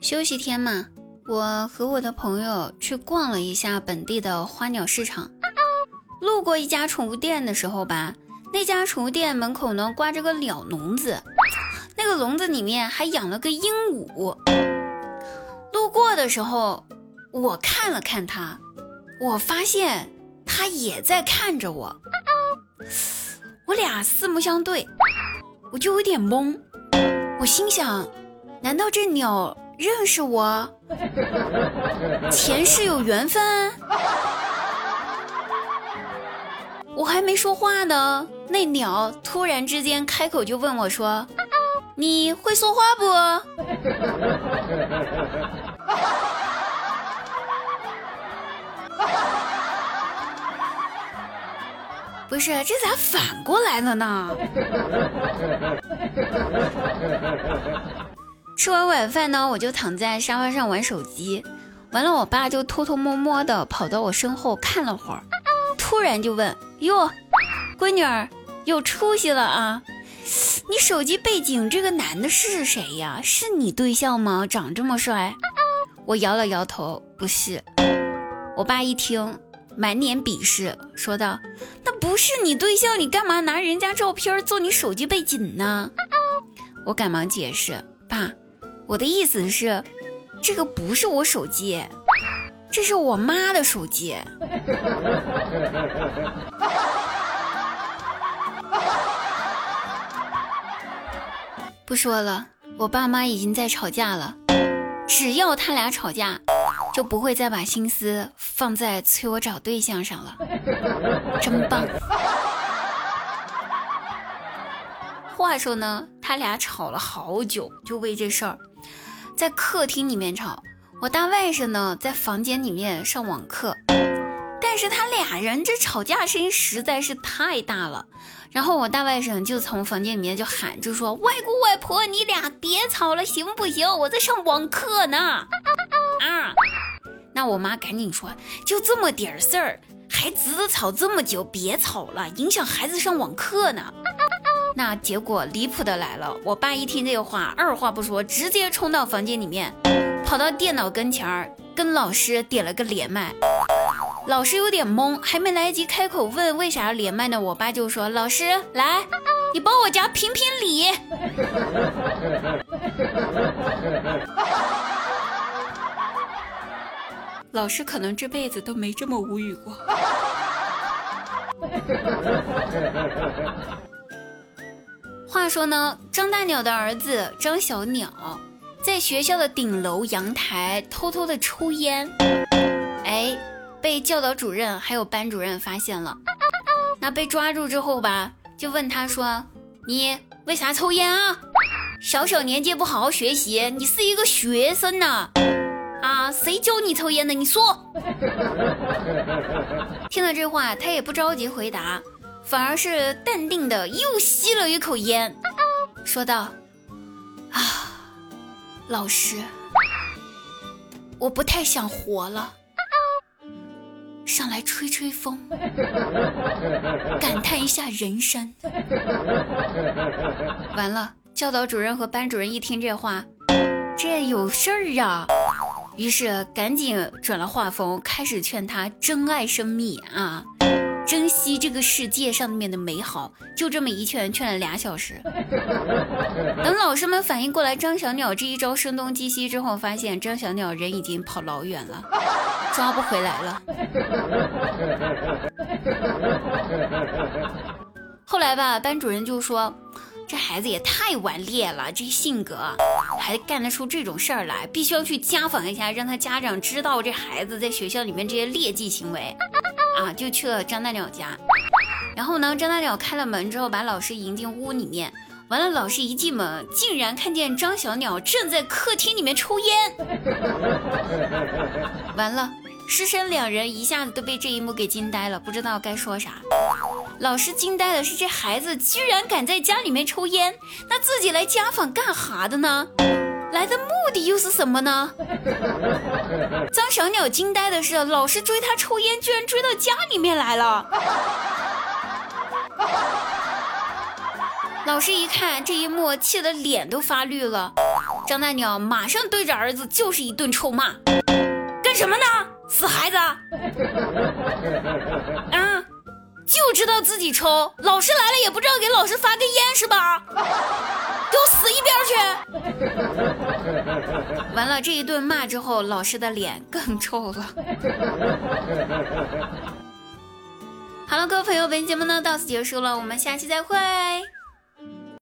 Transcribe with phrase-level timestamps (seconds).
[0.00, 0.86] 休息天嘛，
[1.28, 5.30] 我和我的朋友去逛了一下本地的花鸟市场。
[6.20, 8.14] 路过一家宠物店的时候吧，
[8.52, 11.22] 那家宠物店门口呢挂着个鸟笼子，
[11.96, 14.36] 那个笼子里面还养了个鹦鹉。
[15.72, 16.86] 路过的时候，
[17.32, 18.58] 我看了看它，
[19.20, 20.10] 我发现
[20.44, 21.94] 它也在看着我，
[23.66, 24.86] 我俩四目相对，
[25.72, 26.58] 我就有点懵。
[27.40, 28.06] 我心想，
[28.60, 29.56] 难道这鸟？
[29.78, 30.68] 认识我，
[32.30, 33.72] 前世有缘分。
[36.94, 41.26] 我还没说话呢，那鸟突然之间开口就问我说
[41.96, 43.04] ：“你会说话不？”
[52.30, 54.34] 不是，这咋反过来了呢？
[58.56, 61.44] 吃完晚饭呢，我就躺在沙发上玩手机。
[61.90, 65.22] 完了，我爸就偷偷摸摸的跑到我身后看了会儿，
[65.76, 67.10] 突然就问：“哟，
[67.76, 68.28] 闺女儿
[68.64, 69.82] 有出息了啊！
[70.70, 73.20] 你手机背景这个男的是谁呀？
[73.24, 74.46] 是你对象吗？
[74.48, 75.34] 长这么帅？”
[76.06, 77.60] 我摇了摇头，不是。
[78.56, 79.36] 我爸一听，
[79.76, 81.38] 满脸鄙视，说道
[81.84, 85.90] ：“那不是你对象，你干嘛拿人家照片做你手机背景呢？”
[86.86, 88.30] 我赶忙解释：“爸。”
[88.86, 89.84] 我的意思是，
[90.42, 91.80] 这个不是我手机，
[92.72, 94.16] 这是我妈的手机。
[101.86, 104.36] 不说了，我爸妈已经在吵架了。
[105.06, 106.39] 只要他俩吵架，
[106.92, 110.36] 就不会再把心思放在催我找对象上了。
[111.40, 111.86] 真棒。
[115.36, 118.58] 话说呢，他俩吵了好久，就为这事儿。
[119.36, 120.62] 在客厅里面吵，
[121.00, 123.74] 我大外甥呢在房间里面上网课，
[124.60, 128.04] 但是他俩人这吵架声音实在是太大了，
[128.50, 133.88] 然后我大外甥就从房间里面就喊，就说外公外婆你俩别吵了行不行？
[134.00, 135.46] 我在上网课呢。
[136.20, 136.52] 啊，
[137.32, 138.30] 那我妈赶紧说，
[138.66, 141.42] 就这么点事儿，还值得吵这么久？
[141.42, 143.92] 别吵了，影响孩子上网课呢。
[144.76, 149.74] 那结果离谱的来了，我爸一听这话，二话不说，直接冲到房间里面，
[150.24, 153.34] 跑到电脑跟前儿，跟老师点了个连麦。
[154.26, 158.44] 老师有点懵，还没来得及开口问为啥要连麦呢，我爸就说：“老师，
[158.74, 159.02] 来，
[159.54, 160.92] 你帮我家评评理。”
[167.60, 169.76] 老师可能这辈子都没这么无语过。
[175.28, 178.10] 话说呢，张大鸟的儿子张小鸟
[178.82, 182.10] 在学校的顶楼阳台偷偷的抽烟，
[183.04, 183.36] 哎，
[183.82, 186.16] 被教导主任还有班主任发现了。
[186.98, 189.44] 那被抓住之后吧，就问他说
[189.86, 191.38] ：“你为啥抽烟啊？
[192.00, 195.06] 小小年纪不好好学习，你是一个学生呢？
[195.06, 195.30] 啊，
[196.02, 197.34] 啊谁教你抽烟的？
[197.34, 197.92] 你说。
[200.10, 202.02] ”听了这话，他也不着急回答。
[202.42, 205.36] 反而是淡定的又吸了一口烟，
[206.04, 206.48] 说道
[207.52, 207.60] ：“啊，
[208.88, 209.36] 老师，
[211.18, 212.52] 我不太想活了，
[214.26, 215.38] 上来吹吹风，
[217.20, 218.52] 感叹一下人生。”
[220.76, 223.24] 完了，教导主任和班主任一听这话，
[223.96, 225.24] 这有事儿啊，
[225.96, 230.44] 于是赶紧转了画风，开始劝他珍爱生命啊。
[231.06, 235.20] 珍惜这个世界上面的美好，就这么一劝，劝了俩小时。
[236.62, 242.04] 等老师们反应过来张小鸟这一招声东击西之后，发现张小鸟人已经跑老远了，
[242.74, 243.62] 抓不回来了。
[248.24, 249.74] 后来吧，班主任就说
[250.28, 252.56] ：“这孩子也太顽劣了，这性格
[253.20, 259.36] 还干得出这种事儿来，必须要去家访一下，让他家长知道这孩子在学校里面这些劣迹行为。”
[259.98, 261.36] 啊，就去了张大鸟家，
[262.16, 265.12] 然后呢，张大鸟开了门之后，把老师迎进屋里面。
[265.48, 269.92] 完了，老师一进门，竟然看见张小鸟正在客厅里面抽烟。
[272.16, 272.50] 完了，
[272.88, 276.40] 师生两人一下子都被这一幕给惊呆了，不知道该说啥。
[277.20, 280.54] 老师惊呆的是，这孩子居然敢在家里面抽烟，
[280.88, 282.88] 那自己来家访干哈的呢？
[283.52, 285.12] 来的目的又是什么呢？
[286.72, 290.88] 张小鸟惊呆的是，老师追他抽烟，居然追到家里面来了。
[294.86, 297.74] 老师一看这一幕，气得脸都发绿了，
[298.26, 300.94] 张大鸟马上对着儿子就是一顿臭骂
[301.84, 302.24] ：“干什么呢，
[302.66, 303.16] 死孩子！
[305.52, 305.69] 啊，
[306.66, 310.22] 就知道自己抽，老师来了也不知道给老师发根烟是吧？
[311.30, 312.14] 给我死一边去！”
[314.54, 317.46] 完了这一顿骂之后，老师的脸更臭了。
[321.08, 323.76] 好了，各位朋友，本期节目呢到此结束了，我们下期再会。